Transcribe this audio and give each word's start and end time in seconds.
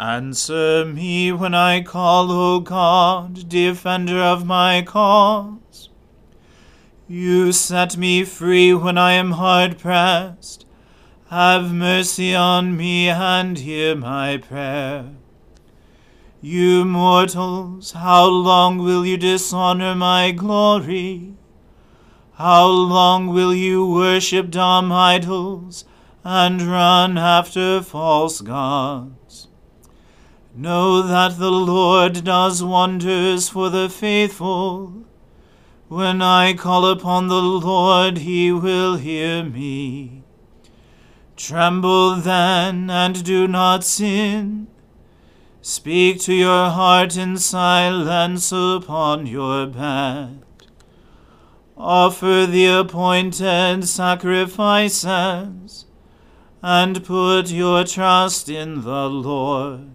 Answer 0.00 0.84
me 0.84 1.32
when 1.32 1.54
I 1.54 1.82
call, 1.82 2.30
O 2.30 2.60
God, 2.60 3.48
defender 3.48 4.20
of 4.20 4.46
my 4.46 4.80
cause. 4.80 5.88
You 7.08 7.50
set 7.50 7.96
me 7.96 8.22
free 8.22 8.72
when 8.72 8.96
I 8.96 9.14
am 9.14 9.32
hard 9.32 9.76
pressed. 9.76 10.66
Have 11.30 11.74
mercy 11.74 12.32
on 12.32 12.76
me 12.76 13.08
and 13.08 13.58
hear 13.58 13.96
my 13.96 14.36
prayer. 14.36 15.06
You 16.40 16.84
mortals, 16.84 17.90
how 17.90 18.26
long 18.26 18.78
will 18.78 19.04
you 19.04 19.16
dishonor 19.16 19.96
my 19.96 20.30
glory? 20.30 21.34
How 22.34 22.68
long 22.68 23.26
will 23.26 23.52
you 23.52 23.84
worship 23.84 24.48
dumb 24.48 24.92
idols 24.92 25.84
and 26.22 26.62
run 26.62 27.18
after 27.18 27.82
false 27.82 28.40
gods? 28.40 29.47
Know 30.60 31.02
that 31.02 31.38
the 31.38 31.52
Lord 31.52 32.24
does 32.24 32.64
wonders 32.64 33.48
for 33.48 33.70
the 33.70 33.88
faithful. 33.88 35.04
When 35.86 36.20
I 36.20 36.54
call 36.54 36.84
upon 36.84 37.28
the 37.28 37.40
Lord, 37.40 38.18
he 38.18 38.50
will 38.50 38.96
hear 38.96 39.44
me. 39.44 40.24
Tremble 41.36 42.16
then, 42.16 42.90
and 42.90 43.22
do 43.22 43.46
not 43.46 43.84
sin. 43.84 44.66
Speak 45.62 46.20
to 46.22 46.34
your 46.34 46.70
heart 46.70 47.16
in 47.16 47.36
silence 47.36 48.50
upon 48.50 49.28
your 49.28 49.68
bed. 49.68 50.44
Offer 51.76 52.46
the 52.46 52.66
appointed 52.66 53.84
sacrifices, 53.84 55.84
and 56.60 57.04
put 57.04 57.52
your 57.52 57.84
trust 57.84 58.48
in 58.48 58.82
the 58.82 59.08
Lord. 59.08 59.90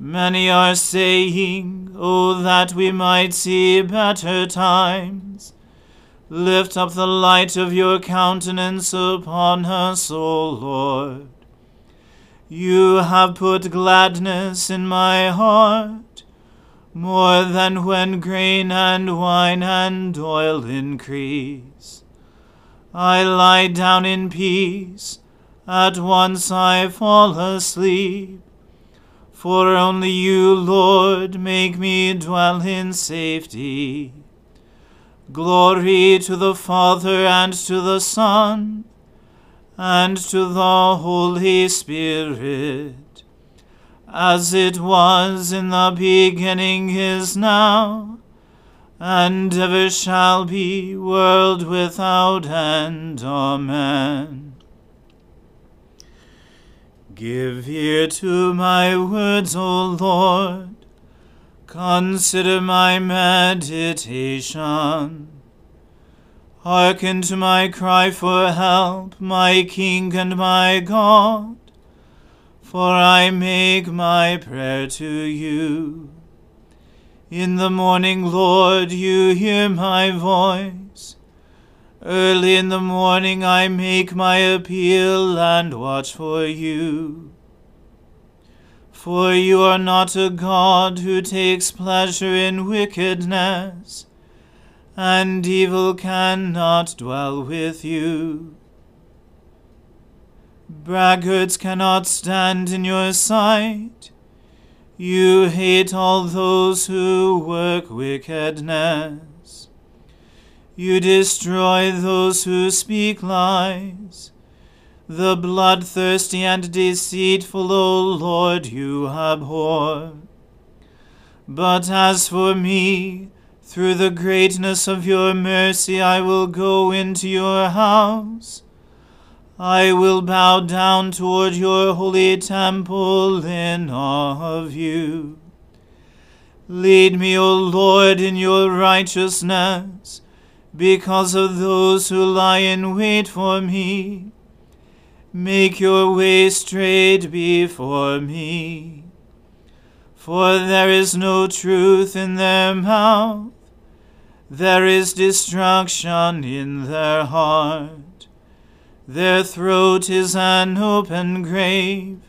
Many 0.00 0.48
are 0.48 0.76
saying, 0.76 1.92
Oh, 1.96 2.40
that 2.42 2.72
we 2.72 2.92
might 2.92 3.34
see 3.34 3.82
better 3.82 4.46
times. 4.46 5.54
Lift 6.28 6.76
up 6.76 6.92
the 6.92 7.06
light 7.06 7.56
of 7.56 7.72
your 7.72 7.98
countenance 7.98 8.92
upon 8.92 9.64
us, 9.64 10.08
O 10.10 10.50
Lord. 10.50 11.26
You 12.48 12.96
have 12.96 13.34
put 13.34 13.72
gladness 13.72 14.70
in 14.70 14.86
my 14.86 15.30
heart, 15.30 16.22
more 16.94 17.44
than 17.44 17.84
when 17.84 18.20
grain 18.20 18.70
and 18.70 19.18
wine 19.18 19.64
and 19.64 20.16
oil 20.16 20.64
increase. 20.64 22.04
I 22.94 23.24
lie 23.24 23.66
down 23.66 24.06
in 24.06 24.30
peace, 24.30 25.18
at 25.66 25.98
once 25.98 26.52
I 26.52 26.88
fall 26.88 27.36
asleep. 27.38 28.40
For 29.38 29.76
only 29.76 30.10
you, 30.10 30.52
Lord, 30.52 31.38
make 31.38 31.78
me 31.78 32.12
dwell 32.12 32.60
in 32.60 32.92
safety. 32.92 34.12
Glory 35.30 36.18
to 36.18 36.34
the 36.34 36.56
Father 36.56 37.24
and 37.24 37.52
to 37.52 37.80
the 37.80 38.00
Son 38.00 38.82
and 39.76 40.16
to 40.16 40.44
the 40.46 40.96
Holy 40.96 41.68
Spirit, 41.68 43.22
as 44.12 44.52
it 44.52 44.80
was 44.80 45.52
in 45.52 45.68
the 45.68 45.94
beginning 45.96 46.90
is 46.90 47.36
now, 47.36 48.18
and 48.98 49.54
ever 49.54 49.88
shall 49.88 50.46
be, 50.46 50.96
world 50.96 51.64
without 51.64 52.44
end. 52.44 53.22
Amen. 53.22 54.47
Give 57.18 57.68
ear 57.68 58.06
to 58.06 58.54
my 58.54 58.96
words, 58.96 59.56
O 59.56 59.86
Lord. 59.86 60.76
Consider 61.66 62.60
my 62.60 63.00
meditation. 63.00 64.56
Hearken 66.60 67.22
to 67.22 67.36
my 67.36 67.66
cry 67.70 68.12
for 68.12 68.52
help, 68.52 69.20
my 69.20 69.66
King 69.68 70.14
and 70.14 70.36
my 70.36 70.78
God, 70.78 71.56
for 72.62 72.88
I 72.92 73.30
make 73.30 73.88
my 73.88 74.36
prayer 74.36 74.86
to 74.86 75.04
you. 75.04 76.10
In 77.32 77.56
the 77.56 77.68
morning, 77.68 78.26
Lord, 78.26 78.92
you 78.92 79.34
hear 79.34 79.68
my 79.68 80.12
voice. 80.12 81.16
Early 82.08 82.56
in 82.56 82.70
the 82.70 82.80
morning 82.80 83.44
I 83.44 83.68
make 83.68 84.14
my 84.14 84.38
appeal 84.38 85.38
and 85.38 85.74
watch 85.74 86.14
for 86.14 86.42
you. 86.46 87.34
For 88.90 89.34
you 89.34 89.60
are 89.60 89.78
not 89.78 90.16
a 90.16 90.30
God 90.30 91.00
who 91.00 91.20
takes 91.20 91.70
pleasure 91.70 92.34
in 92.34 92.64
wickedness 92.64 94.06
and 94.96 95.46
evil 95.46 95.92
cannot 95.92 96.94
dwell 96.96 97.44
with 97.44 97.84
you. 97.84 98.56
Braggarts 100.72 101.58
cannot 101.58 102.06
stand 102.06 102.70
in 102.70 102.86
your 102.86 103.12
sight. 103.12 104.12
You 104.96 105.50
hate 105.50 105.92
all 105.92 106.24
those 106.24 106.86
who 106.86 107.44
work 107.46 107.90
wickedness. 107.90 109.27
You 110.80 111.00
destroy 111.00 111.90
those 111.90 112.44
who 112.44 112.70
speak 112.70 113.20
lies. 113.20 114.30
The 115.08 115.34
bloodthirsty 115.34 116.44
and 116.44 116.70
deceitful, 116.70 117.72
O 117.72 118.02
Lord, 118.04 118.66
you 118.66 119.08
abhor. 119.08 120.12
But 121.48 121.90
as 121.90 122.28
for 122.28 122.54
me, 122.54 123.30
through 123.60 123.94
the 123.94 124.12
greatness 124.12 124.86
of 124.86 125.04
your 125.04 125.34
mercy, 125.34 126.00
I 126.00 126.20
will 126.20 126.46
go 126.46 126.92
into 126.92 127.28
your 127.28 127.70
house. 127.70 128.62
I 129.58 129.92
will 129.92 130.22
bow 130.22 130.60
down 130.60 131.10
toward 131.10 131.54
your 131.54 131.96
holy 131.96 132.36
temple 132.36 133.44
in 133.44 133.90
awe 133.90 134.60
of 134.60 134.74
you. 134.74 135.40
Lead 136.68 137.18
me, 137.18 137.36
O 137.36 137.52
Lord, 137.52 138.20
in 138.20 138.36
your 138.36 138.70
righteousness, 138.70 140.20
because 140.76 141.34
of 141.34 141.58
those 141.58 142.08
who 142.08 142.24
lie 142.24 142.58
in 142.58 142.94
wait 142.94 143.28
for 143.28 143.60
me. 143.60 144.32
Make 145.32 145.80
your 145.80 146.14
way 146.14 146.50
straight 146.50 147.30
before 147.30 148.20
me. 148.20 149.04
For 150.14 150.58
there 150.58 150.90
is 150.90 151.16
no 151.16 151.46
truth 151.46 152.16
in 152.16 152.34
their 152.36 152.74
mouth 152.74 153.52
there 154.50 154.86
is 154.86 155.12
destruction 155.12 156.42
in 156.42 156.84
their 156.84 157.26
heart. 157.26 158.28
Their 159.06 159.44
throat 159.44 160.08
is 160.08 160.34
an 160.34 160.78
open 160.78 161.42
grave. 161.42 162.20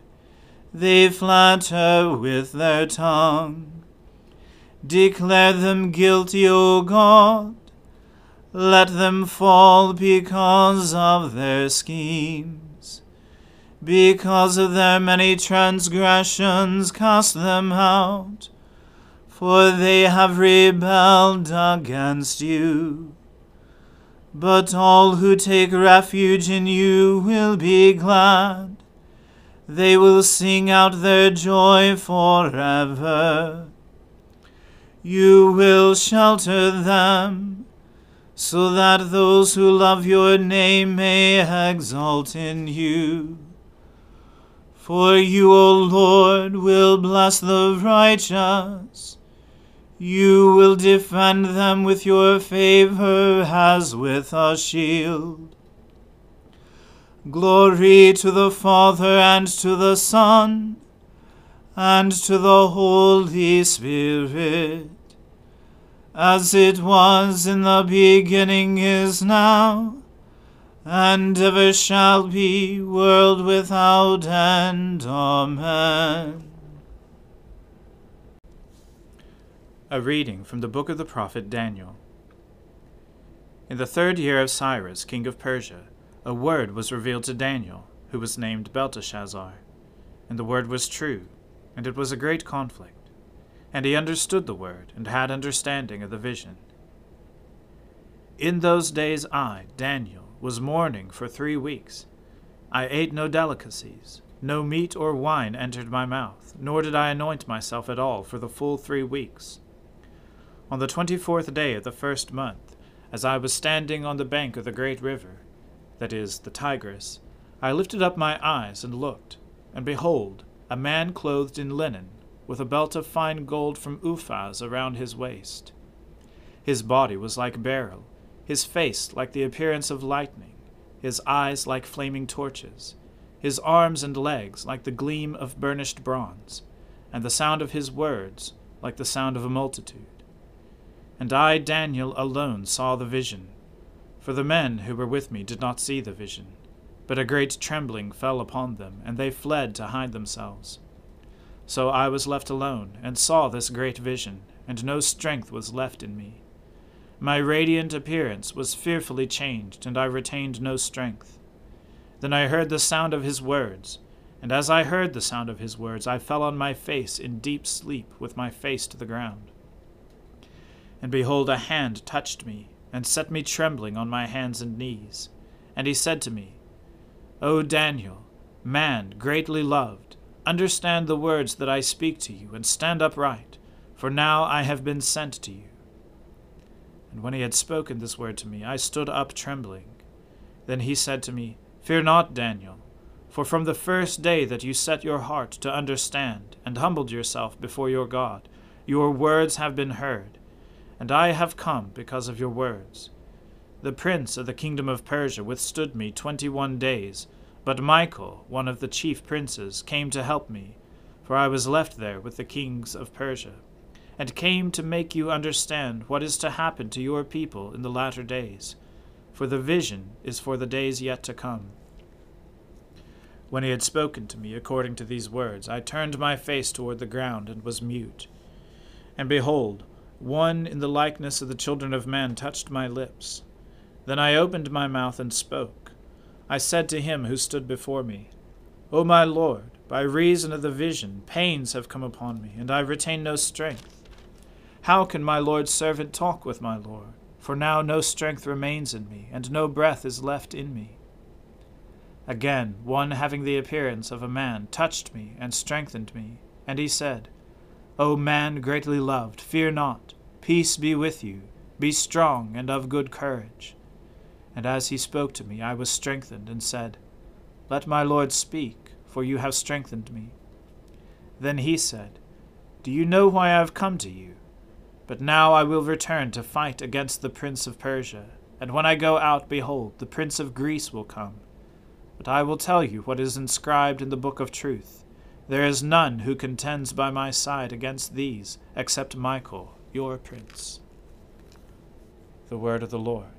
They 0.74 1.10
flatter 1.10 2.18
with 2.18 2.52
their 2.52 2.88
tongue. 2.88 3.84
Declare 4.86 5.54
them 5.54 5.92
guilty, 5.92 6.46
O 6.48 6.82
God. 6.82 7.56
Let 8.52 8.90
them 8.90 9.26
fall 9.26 9.94
because 9.94 10.94
of 10.94 11.34
their 11.34 11.70
schemes. 11.70 13.02
Because 13.84 14.58
of 14.58 14.74
their 14.74 15.00
many 15.00 15.36
transgressions, 15.36 16.92
cast 16.92 17.34
them 17.34 17.72
out 17.72 18.50
for 19.40 19.72
they 19.72 20.02
have 20.02 20.38
rebelled 20.38 21.50
against 21.50 22.42
you. 22.42 23.16
But 24.34 24.74
all 24.74 25.16
who 25.16 25.38
take 25.38 25.72
refuge 25.72 26.50
in 26.50 26.68
you 26.68 27.20
will 27.20 27.56
be 27.56 27.94
glad. 27.94 28.76
They 29.66 29.96
will 29.96 30.24
sing 30.24 30.70
out 30.70 31.02
their 31.02 31.30
joy 31.30 31.96
forever. 31.96 33.70
You 35.02 35.54
will 35.54 35.96
shelter 35.96 36.70
them, 36.72 37.66
so 38.40 38.72
that 38.72 39.12
those 39.12 39.56
who 39.56 39.70
love 39.70 40.06
your 40.06 40.38
name 40.38 40.96
may 40.96 41.70
exalt 41.70 42.36
in 42.36 42.68
you. 42.68 43.38
For 44.76 45.18
you, 45.18 45.52
O 45.52 45.74
Lord, 45.74 46.56
will 46.56 46.98
bless 46.98 47.40
the 47.40 47.80
righteous 47.84 49.18
you 50.02 50.56
will 50.56 50.78
defend 50.78 51.44
them 51.44 51.84
with 51.84 52.06
your 52.06 52.40
favor 52.40 53.44
as 53.46 53.94
with 53.94 54.32
a 54.32 54.56
shield. 54.56 55.54
Glory 57.30 58.14
to 58.14 58.32
the 58.32 58.50
Father 58.50 59.20
and 59.20 59.46
to 59.46 59.76
the 59.76 59.98
Son 59.98 60.78
and 61.76 62.14
to 62.14 62.38
the 62.38 62.70
Holy 62.70 63.62
Spirit, 63.66 64.90
as 66.22 66.54
it 66.54 66.80
was 66.80 67.48
in 67.48 67.62
the 67.62 67.82
beginning 67.88 68.78
is 68.78 69.24
now, 69.24 69.96
and 70.84 71.38
ever 71.38 71.72
shall 71.72 72.28
be, 72.28 72.82
world 72.82 73.46
without 73.46 74.28
end. 74.28 75.06
Amen. 75.06 76.44
A 79.90 80.02
reading 80.02 80.44
from 80.44 80.60
the 80.60 80.68
book 80.68 80.90
of 80.90 80.98
the 80.98 81.06
prophet 81.06 81.50
Daniel. 81.50 81.96
In 83.70 83.78
the 83.78 83.88
third 83.88 84.20
year 84.20 84.42
of 84.42 84.50
Cyrus, 84.50 85.06
king 85.06 85.26
of 85.26 85.40
Persia, 85.40 85.84
a 86.26 86.34
word 86.34 86.76
was 86.76 86.92
revealed 86.92 87.24
to 87.24 87.34
Daniel, 87.34 87.88
who 88.10 88.20
was 88.20 88.38
named 88.38 88.74
Belteshazzar. 88.74 89.54
And 90.30 90.38
the 90.38 90.44
word 90.44 90.68
was 90.68 90.90
true, 90.90 91.28
and 91.78 91.88
it 91.88 91.96
was 91.96 92.12
a 92.12 92.18
great 92.18 92.44
conflict. 92.44 92.99
And 93.74 93.86
he 93.86 93.96
understood 93.96 94.48
the 94.48 94.56
word, 94.56 94.94
and 94.96 95.08
had 95.08 95.30
understanding 95.30 96.02
of 96.02 96.10
the 96.10 96.18
vision. 96.18 96.58
In 98.38 98.62
those 98.62 98.90
days 98.90 99.26
I, 99.32 99.66
Daniel, 99.78 100.24
was 100.42 100.62
mourning 100.62 101.10
for 101.10 101.28
three 101.28 101.58
weeks. 101.58 102.06
I 102.72 102.88
ate 102.88 103.14
no 103.14 103.28
delicacies, 103.28 104.22
no 104.42 104.64
meat 104.64 104.96
or 104.96 105.14
wine 105.14 105.56
entered 105.56 105.92
my 105.92 106.06
mouth, 106.06 106.54
nor 106.60 106.82
did 106.82 106.96
I 106.96 107.10
anoint 107.10 107.48
myself 107.48 107.90
at 107.90 108.00
all 108.00 108.24
for 108.24 108.40
the 108.40 108.48
full 108.48 108.78
three 108.78 109.04
weeks. 109.04 109.60
On 110.72 110.80
the 110.80 110.88
twenty 110.88 111.18
fourth 111.18 111.54
day 111.54 111.74
of 111.74 111.84
the 111.84 111.92
first 111.92 112.32
month, 112.32 112.76
as 113.12 113.26
I 113.26 113.38
was 113.38 113.52
standing 113.52 114.06
on 114.06 114.18
the 114.18 114.26
bank 114.26 114.56
of 114.56 114.66
the 114.66 114.72
great 114.72 115.02
river, 115.02 115.42
that 115.98 116.14
is, 116.14 116.40
the 116.40 116.52
Tigris, 116.52 117.20
I 117.62 117.72
lifted 117.72 118.02
up 118.02 118.16
my 118.16 118.40
eyes 118.42 118.84
and 118.84 118.96
looked, 118.96 119.38
and 119.74 119.84
behold, 119.84 120.46
a 120.70 120.78
man 120.78 121.12
clothed 121.12 121.60
in 121.60 121.76
linen, 121.76 122.10
with 122.50 122.60
a 122.60 122.66
belt 122.66 122.96
of 122.96 123.06
fine 123.06 123.46
gold 123.46 123.78
from 123.78 124.00
Uphaz 124.00 124.60
around 124.60 124.96
his 124.96 125.16
waist. 125.16 125.72
His 126.64 126.82
body 126.82 127.16
was 127.16 127.38
like 127.38 127.62
beryl, 127.62 128.08
his 128.44 128.66
face 128.66 129.14
like 129.14 129.34
the 129.34 129.44
appearance 129.44 129.92
of 129.92 130.02
lightning, 130.02 130.56
his 131.00 131.22
eyes 131.28 131.68
like 131.68 131.86
flaming 131.86 132.26
torches, 132.26 132.96
his 133.38 133.60
arms 133.60 134.02
and 134.02 134.18
legs 134.18 134.66
like 134.66 134.82
the 134.82 134.90
gleam 134.90 135.36
of 135.36 135.62
burnished 135.62 136.04
bronze, 136.04 136.64
and 137.14 137.24
the 137.24 137.30
sound 137.30 137.62
of 137.62 137.74
his 137.74 137.92
words 137.92 138.54
like 138.82 138.98
the 138.98 139.06
sound 139.06 139.38
of 139.38 139.46
a 139.46 139.50
multitude. 139.50 140.24
And 141.20 141.32
I, 141.32 141.60
Daniel, 141.60 142.16
alone 142.18 142.66
saw 142.66 142.96
the 142.96 143.06
vision. 143.06 143.50
For 144.20 144.34
the 144.34 144.44
men 144.44 144.80
who 144.80 144.96
were 144.96 145.06
with 145.06 145.32
me 145.32 145.44
did 145.44 145.62
not 145.62 145.80
see 145.80 146.02
the 146.02 146.14
vision. 146.14 146.48
But 147.06 147.20
a 147.20 147.26
great 147.26 147.60
trembling 147.60 148.12
fell 148.12 148.42
upon 148.42 148.78
them, 148.78 149.04
and 149.06 149.20
they 149.20 149.30
fled 149.30 149.76
to 149.76 149.88
hide 149.88 150.14
themselves. 150.14 150.80
So 151.70 151.90
I 151.90 152.10
was 152.10 152.26
left 152.26 152.50
alone, 152.50 152.98
and 153.04 153.16
saw 153.16 153.48
this 153.48 153.70
great 153.70 154.00
vision, 154.00 154.42
and 154.68 154.84
no 154.84 155.00
strength 155.00 155.52
was 155.52 155.72
left 155.72 156.02
in 156.02 156.18
me. 156.18 156.42
My 157.20 157.38
radiant 157.38 157.94
appearance 157.94 158.56
was 158.56 158.74
fearfully 158.74 159.28
changed, 159.28 159.86
and 159.86 159.96
I 159.96 160.06
retained 160.06 160.60
no 160.60 160.78
strength. 160.78 161.38
Then 162.22 162.34
I 162.34 162.48
heard 162.48 162.70
the 162.70 162.80
sound 162.80 163.14
of 163.14 163.22
his 163.22 163.40
words, 163.40 164.00
and 164.42 164.52
as 164.52 164.72
I 164.72 164.84
heard 164.84 165.14
the 165.14 165.22
sound 165.22 165.48
of 165.48 165.60
his 165.60 165.78
words, 165.78 166.08
I 166.08 166.18
fell 166.18 166.42
on 166.42 166.58
my 166.58 166.74
face 166.74 167.20
in 167.20 167.38
deep 167.38 167.68
sleep, 167.68 168.12
with 168.18 168.36
my 168.36 168.50
face 168.50 168.88
to 168.88 168.98
the 168.98 169.06
ground. 169.06 169.52
And 171.04 171.12
behold, 171.12 171.50
a 171.50 171.58
hand 171.58 172.04
touched 172.04 172.48
me, 172.48 172.70
and 172.92 173.06
set 173.06 173.30
me 173.30 173.44
trembling 173.44 173.96
on 173.96 174.10
my 174.10 174.26
hands 174.26 174.60
and 174.64 174.76
knees. 174.76 175.30
And 175.76 175.86
he 175.86 175.94
said 175.94 176.20
to 176.24 176.32
me, 176.32 176.56
O 177.44 177.62
Daniel, 177.62 178.26
man 178.64 179.14
greatly 179.20 179.62
loved, 179.62 180.16
understand 180.50 181.06
the 181.06 181.16
words 181.16 181.56
that 181.56 181.70
I 181.70 181.80
speak 181.80 182.18
to 182.22 182.34
you, 182.34 182.50
and 182.56 182.66
stand 182.66 183.04
upright, 183.04 183.60
for 183.94 184.10
now 184.10 184.44
I 184.44 184.64
have 184.64 184.84
been 184.84 185.00
sent 185.00 185.34
to 185.44 185.52
you. 185.52 185.70
And 187.12 187.22
when 187.22 187.34
he 187.36 187.42
had 187.42 187.54
spoken 187.54 188.00
this 188.00 188.18
word 188.18 188.36
to 188.40 188.48
me, 188.48 188.64
I 188.64 188.76
stood 188.76 189.10
up 189.10 189.34
trembling. 189.34 189.92
Then 190.66 190.80
he 190.80 190.96
said 190.96 191.22
to 191.24 191.32
me, 191.32 191.58
Fear 191.82 192.02
not, 192.02 192.34
Daniel, 192.34 192.80
for 193.30 193.46
from 193.46 193.66
the 193.66 193.76
first 193.76 194.24
day 194.24 194.44
that 194.46 194.64
you 194.64 194.74
set 194.74 195.04
your 195.04 195.20
heart 195.20 195.52
to 195.52 195.72
understand, 195.72 196.58
and 196.66 196.80
humbled 196.80 197.12
yourself 197.12 197.60
before 197.62 197.90
your 197.92 198.08
God, 198.08 198.50
your 198.88 199.12
words 199.12 199.58
have 199.58 199.76
been 199.76 199.92
heard, 199.92 200.40
and 201.00 201.12
I 201.12 201.32
have 201.32 201.58
come 201.58 201.92
because 201.94 202.28
of 202.28 202.40
your 202.40 202.50
words. 202.50 203.12
The 203.84 203.92
prince 203.92 204.36
of 204.36 204.48
the 204.48 204.54
kingdom 204.54 204.90
of 204.90 205.06
Persia 205.06 205.44
withstood 205.44 205.96
me 205.96 206.12
twenty 206.12 206.50
one 206.50 206.80
days, 206.80 207.28
but 207.70 207.84
Michael, 207.84 208.46
one 208.48 208.68
of 208.68 208.80
the 208.80 208.88
chief 208.88 209.24
princes, 209.24 209.84
came 209.84 210.10
to 210.10 210.24
help 210.24 210.50
me, 210.50 210.76
for 211.22 211.36
I 211.36 211.48
was 211.48 211.68
left 211.68 211.98
there 211.98 212.20
with 212.20 212.36
the 212.36 212.44
kings 212.44 212.96
of 212.96 213.14
Persia, 213.14 213.54
and 214.18 214.34
came 214.34 214.72
to 214.72 214.82
make 214.82 215.14
you 215.14 215.30
understand 215.30 216.06
what 216.08 216.24
is 216.24 216.36
to 216.40 216.50
happen 216.50 216.90
to 216.90 217.00
your 217.00 217.24
people 217.24 217.72
in 217.76 217.84
the 217.84 217.90
latter 217.92 218.24
days, 218.24 218.76
for 219.34 219.46
the 219.46 219.60
vision 219.60 220.14
is 220.24 220.40
for 220.40 220.58
the 220.58 220.66
days 220.66 221.00
yet 221.00 221.22
to 221.22 221.34
come. 221.36 221.70
When 223.52 223.62
he 223.62 223.70
had 223.70 223.84
spoken 223.84 224.26
to 224.30 224.40
me 224.40 224.56
according 224.56 224.96
to 224.96 225.06
these 225.06 225.30
words, 225.30 225.70
I 225.70 225.80
turned 225.80 226.18
my 226.18 226.38
face 226.38 226.72
toward 226.72 226.98
the 226.98 227.06
ground 227.06 227.50
and 227.50 227.64
was 227.64 227.84
mute. 227.84 228.26
And 229.16 229.30
behold, 229.30 229.84
one 230.18 230.66
in 230.66 230.80
the 230.80 230.90
likeness 230.90 231.40
of 231.44 231.50
the 231.50 231.54
children 231.54 231.94
of 231.94 232.08
men 232.08 232.34
touched 232.34 232.72
my 232.72 232.88
lips. 232.88 233.44
Then 234.08 234.18
I 234.18 234.34
opened 234.34 234.72
my 234.72 234.88
mouth 234.88 235.20
and 235.20 235.32
spoke. 235.32 235.79
I 236.50 236.58
said 236.58 236.90
to 236.90 237.02
him 237.02 237.26
who 237.26 237.38
stood 237.38 237.68
before 237.68 238.02
me, 238.02 238.30
O 238.92 239.04
my 239.04 239.24
Lord, 239.24 239.70
by 239.88 240.02
reason 240.02 240.52
of 240.52 240.64
the 240.64 240.72
vision, 240.72 241.22
pains 241.28 241.74
have 241.74 241.88
come 241.88 242.02
upon 242.02 242.42
me, 242.42 242.54
and 242.58 242.72
I 242.72 242.80
retain 242.80 243.22
no 243.22 243.36
strength. 243.36 244.02
How 244.82 245.06
can 245.06 245.24
my 245.24 245.38
Lord's 245.38 245.72
servant 245.72 246.12
talk 246.12 246.46
with 246.46 246.60
my 246.60 246.76
Lord? 246.76 247.14
For 247.38 247.56
now 247.56 247.84
no 247.84 248.02
strength 248.02 248.48
remains 248.48 248.96
in 248.96 249.08
me, 249.08 249.30
and 249.32 249.52
no 249.52 249.68
breath 249.68 250.06
is 250.06 250.24
left 250.24 250.56
in 250.56 250.74
me. 250.74 250.98
Again, 252.28 252.76
one 252.84 253.12
having 253.12 253.44
the 253.44 253.58
appearance 253.58 254.12
of 254.12 254.24
a 254.24 254.28
man 254.28 254.68
touched 254.72 255.14
me 255.14 255.36
and 255.40 255.54
strengthened 255.54 256.14
me, 256.16 256.40
and 256.66 256.80
he 256.80 256.88
said, 256.88 257.30
O 258.00 258.16
man 258.16 258.62
greatly 258.62 259.00
loved, 259.00 259.40
fear 259.40 259.70
not, 259.70 260.14
peace 260.42 260.78
be 260.78 260.96
with 260.96 261.24
you, 261.24 261.42
be 261.80 261.92
strong 261.92 262.56
and 262.56 262.70
of 262.70 262.90
good 262.90 263.12
courage. 263.12 263.76
And 264.60 264.66
as 264.66 264.90
he 264.90 264.98
spoke 264.98 265.34
to 265.36 265.46
me, 265.46 265.62
I 265.62 265.74
was 265.74 265.90
strengthened, 265.90 266.50
and 266.50 266.62
said, 266.62 266.98
Let 267.70 267.88
my 267.88 268.04
Lord 268.04 268.34
speak, 268.34 268.92
for 269.06 269.24
you 269.24 269.38
have 269.38 269.56
strengthened 269.56 270.12
me. 270.12 270.32
Then 271.40 271.60
he 271.60 271.78
said, 271.78 272.20
Do 272.84 272.92
you 272.92 273.06
know 273.06 273.30
why 273.30 273.52
I 273.52 273.60
have 273.60 273.74
come 273.74 273.98
to 274.00 274.10
you? 274.10 274.36
But 275.08 275.22
now 275.22 275.54
I 275.54 275.64
will 275.64 275.82
return 275.82 276.32
to 276.32 276.44
fight 276.44 276.82
against 276.82 277.22
the 277.22 277.30
prince 277.30 277.68
of 277.68 277.80
Persia, 277.80 278.32
and 278.60 278.74
when 278.74 278.86
I 278.86 278.96
go 278.96 279.18
out, 279.18 279.48
behold, 279.48 279.98
the 279.98 280.06
prince 280.06 280.42
of 280.42 280.54
Greece 280.54 280.92
will 280.92 281.06
come. 281.06 281.36
But 282.18 282.28
I 282.28 282.44
will 282.44 282.58
tell 282.58 282.84
you 282.84 283.04
what 283.04 283.22
is 283.22 283.38
inscribed 283.38 284.02
in 284.02 284.10
the 284.10 284.18
book 284.18 284.42
of 284.42 284.52
truth. 284.52 285.06
There 285.48 285.66
is 285.66 285.82
none 285.82 286.20
who 286.20 286.36
contends 286.36 286.92
by 286.92 287.12
my 287.12 287.32
side 287.32 287.72
against 287.72 288.14
these, 288.14 288.58
except 288.76 289.16
Michael, 289.16 289.78
your 289.94 290.18
prince. 290.18 290.82
The 292.50 292.58
word 292.58 292.84
of 292.84 292.90
the 292.90 293.00
Lord. 293.00 293.39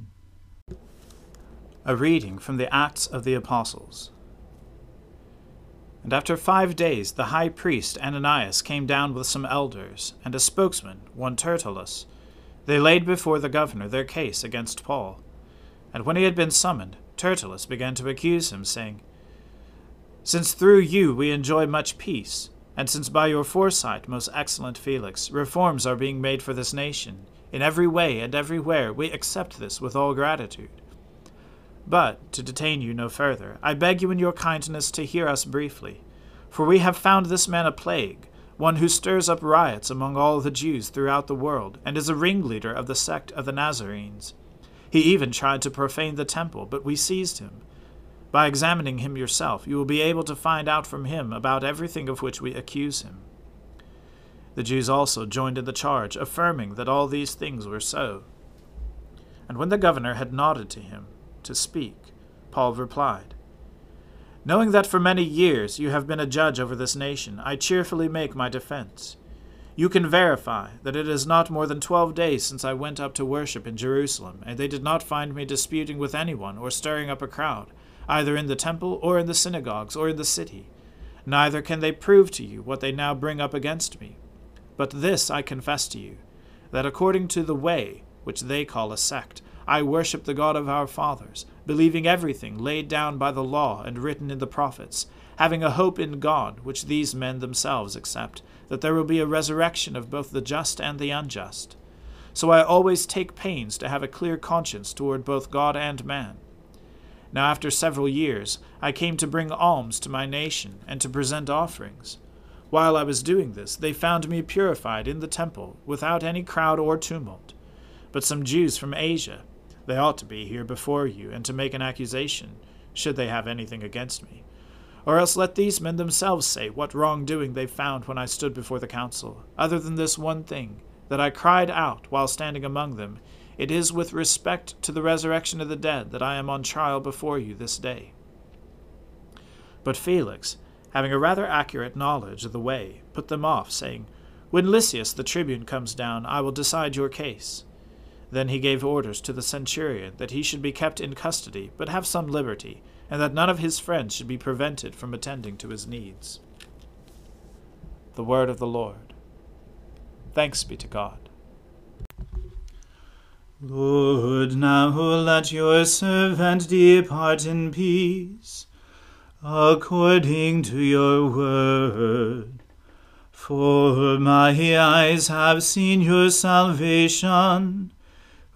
A 1.83 1.95
reading 1.95 2.37
from 2.37 2.57
the 2.57 2.71
Acts 2.71 3.07
of 3.07 3.23
the 3.23 3.33
Apostles. 3.33 4.11
And 6.03 6.13
after 6.13 6.37
five 6.37 6.75
days 6.75 7.13
the 7.13 7.25
high 7.25 7.49
priest 7.49 7.97
Ananias 7.97 8.61
came 8.61 8.85
down 8.85 9.15
with 9.15 9.25
some 9.25 9.47
elders, 9.47 10.13
and 10.23 10.35
a 10.35 10.39
spokesman, 10.39 11.01
one 11.15 11.35
Tertullus. 11.35 12.05
They 12.67 12.79
laid 12.79 13.03
before 13.03 13.39
the 13.39 13.49
governor 13.49 13.87
their 13.87 14.03
case 14.03 14.43
against 14.43 14.83
Paul. 14.83 15.23
And 15.91 16.05
when 16.05 16.17
he 16.17 16.23
had 16.23 16.35
been 16.35 16.51
summoned, 16.51 16.97
Tertullus 17.17 17.65
began 17.65 17.95
to 17.95 18.09
accuse 18.09 18.51
him, 18.51 18.63
saying, 18.63 19.01
Since 20.21 20.53
through 20.53 20.81
you 20.81 21.15
we 21.15 21.31
enjoy 21.31 21.65
much 21.65 21.97
peace, 21.97 22.51
and 22.77 22.91
since 22.91 23.09
by 23.09 23.25
your 23.25 23.43
foresight, 23.43 24.07
most 24.07 24.29
excellent 24.35 24.77
Felix, 24.77 25.31
reforms 25.31 25.87
are 25.87 25.95
being 25.95 26.21
made 26.21 26.43
for 26.43 26.53
this 26.53 26.73
nation, 26.73 27.25
in 27.51 27.63
every 27.63 27.87
way 27.87 28.19
and 28.19 28.35
everywhere 28.35 28.93
we 28.93 29.09
accept 29.09 29.57
this 29.57 29.81
with 29.81 29.95
all 29.95 30.13
gratitude. 30.13 30.80
But, 31.87 32.31
to 32.33 32.43
detain 32.43 32.81
you 32.81 32.93
no 32.93 33.09
further, 33.09 33.57
I 33.61 33.73
beg 33.73 34.01
you 34.01 34.11
in 34.11 34.19
your 34.19 34.33
kindness 34.33 34.91
to 34.91 35.05
hear 35.05 35.27
us 35.27 35.45
briefly, 35.45 36.01
for 36.49 36.65
we 36.65 36.79
have 36.79 36.97
found 36.97 37.25
this 37.25 37.47
man 37.47 37.65
a 37.65 37.71
plague, 37.71 38.27
one 38.57 38.77
who 38.77 38.87
stirs 38.87 39.27
up 39.27 39.41
riots 39.41 39.89
among 39.89 40.15
all 40.15 40.39
the 40.39 40.51
Jews 40.51 40.89
throughout 40.89 41.27
the 41.27 41.35
world, 41.35 41.79
and 41.83 41.97
is 41.97 42.09
a 42.09 42.15
ringleader 42.15 42.71
of 42.71 42.87
the 42.87 42.95
sect 42.95 43.31
of 43.31 43.45
the 43.45 43.51
Nazarenes. 43.51 44.33
He 44.89 44.99
even 44.99 45.31
tried 45.31 45.61
to 45.63 45.71
profane 45.71 46.15
the 46.15 46.25
temple, 46.25 46.65
but 46.65 46.85
we 46.85 46.95
seized 46.95 47.39
him. 47.39 47.61
By 48.31 48.47
examining 48.47 48.99
him 48.99 49.17
yourself, 49.17 49.65
you 49.65 49.77
will 49.77 49.85
be 49.85 50.01
able 50.01 50.23
to 50.23 50.35
find 50.35 50.69
out 50.69 50.85
from 50.85 51.05
him 51.05 51.33
about 51.33 51.63
everything 51.63 52.07
of 52.07 52.21
which 52.21 52.41
we 52.41 52.53
accuse 52.53 53.01
him. 53.01 53.19
The 54.55 54.63
Jews 54.63 54.89
also 54.89 55.25
joined 55.25 55.57
in 55.57 55.65
the 55.65 55.73
charge, 55.73 56.15
affirming 56.15 56.75
that 56.75 56.89
all 56.89 57.07
these 57.07 57.33
things 57.33 57.65
were 57.65 57.79
so. 57.79 58.23
And 59.47 59.57
when 59.57 59.69
the 59.69 59.77
governor 59.77 60.15
had 60.15 60.33
nodded 60.33 60.69
to 60.71 60.79
him, 60.79 61.07
to 61.43 61.55
speak, 61.55 61.95
Paul 62.51 62.73
replied, 62.73 63.35
Knowing 64.43 64.71
that 64.71 64.87
for 64.87 64.99
many 64.99 65.23
years 65.23 65.79
you 65.79 65.91
have 65.91 66.07
been 66.07 66.19
a 66.19 66.25
judge 66.25 66.59
over 66.59 66.75
this 66.75 66.95
nation, 66.95 67.39
I 67.43 67.55
cheerfully 67.55 68.07
make 68.07 68.35
my 68.35 68.49
defense. 68.49 69.17
You 69.75 69.87
can 69.87 70.09
verify 70.09 70.71
that 70.83 70.95
it 70.95 71.07
is 71.07 71.25
not 71.25 71.49
more 71.49 71.65
than 71.65 71.79
twelve 71.79 72.13
days 72.13 72.43
since 72.43 72.65
I 72.65 72.73
went 72.73 72.99
up 72.99 73.13
to 73.15 73.25
worship 73.25 73.65
in 73.65 73.77
Jerusalem, 73.77 74.41
and 74.45 74.57
they 74.57 74.67
did 74.67 74.83
not 74.83 75.03
find 75.03 75.33
me 75.33 75.45
disputing 75.45 75.97
with 75.97 76.13
anyone 76.13 76.57
or 76.57 76.69
stirring 76.71 77.09
up 77.09 77.21
a 77.21 77.27
crowd, 77.27 77.71
either 78.09 78.35
in 78.35 78.47
the 78.47 78.55
temple 78.55 78.99
or 79.01 79.17
in 79.19 79.27
the 79.27 79.33
synagogues 79.33 79.95
or 79.95 80.09
in 80.09 80.17
the 80.17 80.25
city. 80.25 80.67
Neither 81.25 81.61
can 81.61 81.79
they 81.79 81.91
prove 81.91 82.31
to 82.31 82.43
you 82.43 82.61
what 82.61 82.79
they 82.79 82.91
now 82.91 83.13
bring 83.13 83.39
up 83.39 83.53
against 83.53 84.01
me. 84.01 84.17
But 84.75 84.89
this 84.89 85.29
I 85.29 85.41
confess 85.41 85.87
to 85.89 85.99
you, 85.99 86.17
that 86.71 86.85
according 86.85 87.27
to 87.29 87.43
the 87.43 87.55
way, 87.55 88.03
which 88.23 88.41
they 88.41 88.65
call 88.65 88.91
a 88.91 88.97
sect, 88.97 89.41
I 89.71 89.83
worship 89.83 90.25
the 90.25 90.33
God 90.33 90.57
of 90.57 90.67
our 90.67 90.85
fathers, 90.85 91.45
believing 91.65 92.05
everything 92.05 92.57
laid 92.57 92.89
down 92.89 93.17
by 93.17 93.31
the 93.31 93.41
law 93.41 93.83
and 93.83 93.97
written 93.97 94.29
in 94.29 94.39
the 94.39 94.45
prophets, 94.45 95.07
having 95.37 95.63
a 95.63 95.71
hope 95.71 95.97
in 95.97 96.19
God, 96.19 96.59
which 96.65 96.87
these 96.87 97.15
men 97.15 97.39
themselves 97.39 97.95
accept, 97.95 98.41
that 98.67 98.81
there 98.81 98.93
will 98.93 99.05
be 99.05 99.19
a 99.19 99.25
resurrection 99.25 99.95
of 99.95 100.09
both 100.09 100.31
the 100.31 100.41
just 100.41 100.81
and 100.81 100.99
the 100.99 101.11
unjust. 101.11 101.77
So 102.33 102.51
I 102.51 102.61
always 102.61 103.05
take 103.05 103.33
pains 103.33 103.77
to 103.77 103.87
have 103.87 104.03
a 104.03 104.09
clear 104.09 104.35
conscience 104.35 104.91
toward 104.91 105.23
both 105.23 105.49
God 105.49 105.77
and 105.77 106.03
man. 106.03 106.35
Now, 107.31 107.49
after 107.49 107.71
several 107.71 108.09
years, 108.09 108.59
I 108.81 108.91
came 108.91 109.15
to 109.15 109.25
bring 109.25 109.53
alms 109.53 110.01
to 110.01 110.09
my 110.09 110.25
nation 110.25 110.79
and 110.85 110.99
to 110.99 111.07
present 111.07 111.49
offerings. 111.49 112.17
While 112.71 112.97
I 112.97 113.03
was 113.03 113.23
doing 113.23 113.53
this, 113.53 113.77
they 113.77 113.93
found 113.93 114.27
me 114.27 114.41
purified 114.41 115.07
in 115.07 115.21
the 115.21 115.27
temple, 115.27 115.77
without 115.85 116.25
any 116.25 116.43
crowd 116.43 116.77
or 116.77 116.97
tumult. 116.97 117.53
But 118.11 118.25
some 118.25 118.43
Jews 118.43 118.77
from 118.77 118.93
Asia, 118.93 119.43
they 119.85 119.97
ought 119.97 120.17
to 120.19 120.25
be 120.25 120.45
here 120.45 120.63
before 120.63 121.07
you, 121.07 121.31
and 121.31 121.43
to 121.45 121.53
make 121.53 121.73
an 121.73 121.81
accusation, 121.81 122.57
should 122.93 123.15
they 123.15 123.27
have 123.27 123.47
anything 123.47 123.83
against 123.83 124.23
me. 124.23 124.43
Or 125.05 125.17
else 125.17 125.35
let 125.35 125.55
these 125.55 125.81
men 125.81 125.95
themselves 125.95 126.45
say 126.45 126.69
what 126.69 126.93
wrongdoing 126.93 127.53
they 127.53 127.65
found 127.65 128.05
when 128.05 128.17
I 128.17 128.25
stood 128.25 128.53
before 128.53 128.79
the 128.79 128.87
council, 128.87 129.43
other 129.57 129.79
than 129.79 129.95
this 129.95 130.17
one 130.17 130.43
thing, 130.43 130.81
that 131.09 131.19
I 131.19 131.29
cried 131.29 131.69
out 131.69 132.05
while 132.09 132.27
standing 132.27 132.63
among 132.63 132.95
them, 132.95 133.19
It 133.57 133.71
is 133.71 133.91
with 133.91 134.13
respect 134.13 134.81
to 134.83 134.91
the 134.91 135.01
resurrection 135.01 135.59
of 135.59 135.69
the 135.69 135.75
dead 135.75 136.11
that 136.11 136.21
I 136.21 136.35
am 136.35 136.49
on 136.49 136.63
trial 136.63 136.99
before 136.99 137.39
you 137.39 137.55
this 137.55 137.77
day. 137.77 138.13
But 139.83 139.97
Felix, 139.97 140.57
having 140.91 141.11
a 141.11 141.19
rather 141.19 141.45
accurate 141.45 141.95
knowledge 141.95 142.45
of 142.45 142.51
the 142.51 142.59
way, 142.59 143.01
put 143.13 143.27
them 143.27 143.43
off, 143.43 143.71
saying, 143.71 144.05
When 144.51 144.71
Lysias 144.71 145.13
the 145.13 145.23
tribune 145.23 145.65
comes 145.65 145.95
down, 145.95 146.25
I 146.25 146.41
will 146.41 146.51
decide 146.51 146.95
your 146.95 147.09
case. 147.09 147.65
Then 148.31 148.47
he 148.47 148.59
gave 148.59 148.83
orders 148.83 149.19
to 149.21 149.33
the 149.33 149.41
centurion 149.41 150.13
that 150.17 150.31
he 150.31 150.41
should 150.41 150.61
be 150.61 150.71
kept 150.71 151.01
in 151.01 151.13
custody, 151.13 151.71
but 151.77 151.89
have 151.89 152.07
some 152.07 152.27
liberty, 152.27 152.81
and 153.09 153.21
that 153.21 153.33
none 153.33 153.49
of 153.49 153.59
his 153.59 153.77
friends 153.77 154.15
should 154.15 154.27
be 154.27 154.37
prevented 154.37 154.95
from 154.95 155.13
attending 155.13 155.57
to 155.57 155.69
his 155.69 155.85
needs. 155.85 156.39
The 158.15 158.23
word 158.23 158.49
of 158.49 158.57
the 158.57 158.67
Lord. 158.67 159.13
Thanks 160.33 160.63
be 160.63 160.77
to 160.77 160.87
God. 160.87 161.29
Lord, 163.61 164.55
now 164.55 164.87
let 164.87 165.51
your 165.51 165.85
servant 165.85 166.67
depart 166.69 167.45
in 167.45 167.71
peace 167.71 168.65
according 169.43 170.61
to 170.63 170.79
your 170.79 171.29
word. 171.29 172.63
For 173.31 174.19
my 174.19 174.77
eyes 174.77 175.27
have 175.27 175.63
seen 175.63 176.01
your 176.01 176.29
salvation, 176.29 177.91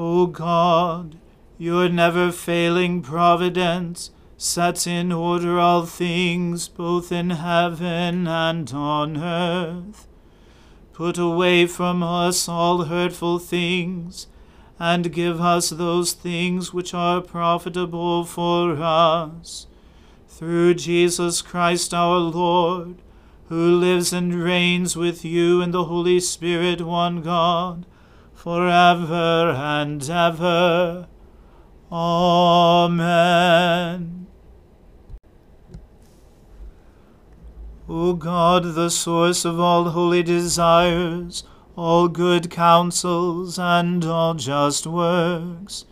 O 0.00 0.28
God, 0.28 1.16
your 1.58 1.88
never 1.88 2.30
failing 2.30 3.02
providence, 3.02 4.12
sets 4.36 4.86
in 4.86 5.10
order 5.10 5.58
all 5.58 5.86
things 5.86 6.68
both 6.68 7.10
in 7.10 7.30
heaven 7.30 8.28
and 8.28 8.72
on 8.72 9.16
earth. 9.16 10.06
Put 10.92 11.18
away 11.18 11.66
from 11.66 12.04
us 12.04 12.48
all 12.48 12.84
hurtful 12.84 13.40
things, 13.40 14.28
and 14.78 15.12
give 15.12 15.40
us 15.40 15.70
those 15.70 16.12
things 16.12 16.72
which 16.72 16.94
are 16.94 17.20
profitable 17.20 18.24
for 18.24 18.76
us. 18.80 19.66
Through 20.28 20.74
Jesus 20.74 21.42
Christ 21.42 21.92
our 21.92 22.18
Lord, 22.18 23.02
who 23.48 23.76
lives 23.76 24.12
and 24.12 24.32
reigns 24.32 24.96
with 24.96 25.24
you 25.24 25.60
in 25.60 25.72
the 25.72 25.86
Holy 25.86 26.20
Spirit, 26.20 26.82
one 26.82 27.20
God, 27.20 27.84
for 28.38 28.68
ever 28.68 29.50
and 29.50 30.08
ever. 30.08 31.08
Amen. 31.90 33.08
O 37.88 38.12
God, 38.12 38.76
the 38.76 38.90
source 38.90 39.44
of 39.44 39.58
all 39.58 39.90
holy 39.90 40.22
desires, 40.22 41.42
all 41.74 42.06
good 42.06 42.48
counsels, 42.48 43.58
and 43.58 44.04
all 44.04 44.34
just 44.34 44.86
works, 44.86 45.84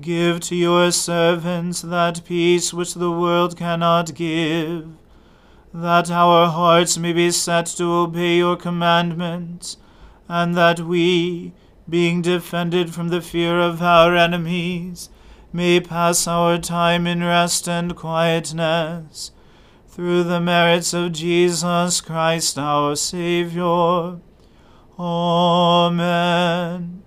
give 0.00 0.40
to 0.40 0.56
your 0.56 0.90
servants 0.90 1.82
that 1.82 2.24
peace 2.24 2.74
which 2.74 2.94
the 2.94 3.12
world 3.12 3.56
cannot 3.56 4.16
give, 4.16 4.88
that 5.72 6.10
our 6.10 6.48
hearts 6.48 6.98
may 6.98 7.12
be 7.12 7.30
set 7.30 7.66
to 7.66 7.84
obey 7.84 8.38
your 8.38 8.56
commandments, 8.56 9.76
and 10.28 10.56
that 10.56 10.80
we, 10.80 11.52
being 11.88 12.22
defended 12.22 12.92
from 12.92 13.08
the 13.08 13.20
fear 13.20 13.60
of 13.60 13.80
our 13.80 14.14
enemies, 14.14 15.08
may 15.52 15.80
pass 15.80 16.26
our 16.26 16.58
time 16.58 17.06
in 17.06 17.22
rest 17.22 17.68
and 17.68 17.96
quietness 17.96 19.30
through 19.86 20.22
the 20.22 20.40
merits 20.40 20.92
of 20.92 21.12
Jesus 21.12 22.00
Christ 22.00 22.58
our 22.58 22.94
Saviour. 22.94 24.20
Amen. 24.98 27.02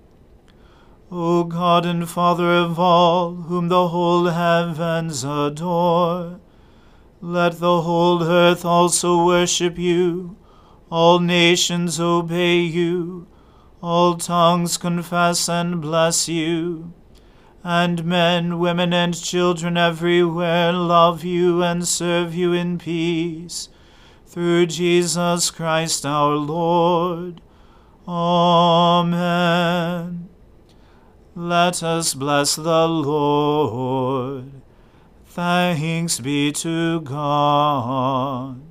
O 1.11 1.43
God 1.43 1.85
and 1.85 2.09
Father 2.09 2.51
of 2.51 2.79
all, 2.79 3.35
whom 3.35 3.67
the 3.67 3.89
whole 3.89 4.25
heavens 4.25 5.23
adore, 5.23 6.39
let 7.21 7.59
the 7.59 7.81
whole 7.81 8.23
earth 8.23 8.65
also 8.65 9.25
worship 9.25 9.77
you, 9.77 10.37
all 10.89 11.19
nations 11.19 11.99
obey 11.99 12.59
you, 12.59 13.27
all 13.81 14.15
tongues 14.15 14.77
confess 14.77 15.49
and 15.49 15.81
bless 15.81 16.27
you 16.27 16.93
and 17.63 18.03
men, 18.03 18.59
women, 18.59 18.91
and 18.93 19.19
children 19.19 19.77
everywhere 19.77 20.73
love 20.73 21.23
you 21.23 21.61
and 21.61 21.87
serve 21.87 22.33
you 22.33 22.51
in 22.53 22.79
peace. 22.79 23.69
Through 24.25 24.65
Jesus 24.67 25.51
Christ 25.51 26.05
our 26.05 26.35
Lord. 26.35 27.41
Amen. 28.07 29.09
Let 31.35 31.83
us 31.83 32.13
bless 32.13 32.55
the 32.55 32.87
Lord. 32.87 34.61
Thanks 35.25 36.19
be 36.19 36.51
to 36.53 37.01
God. 37.01 38.70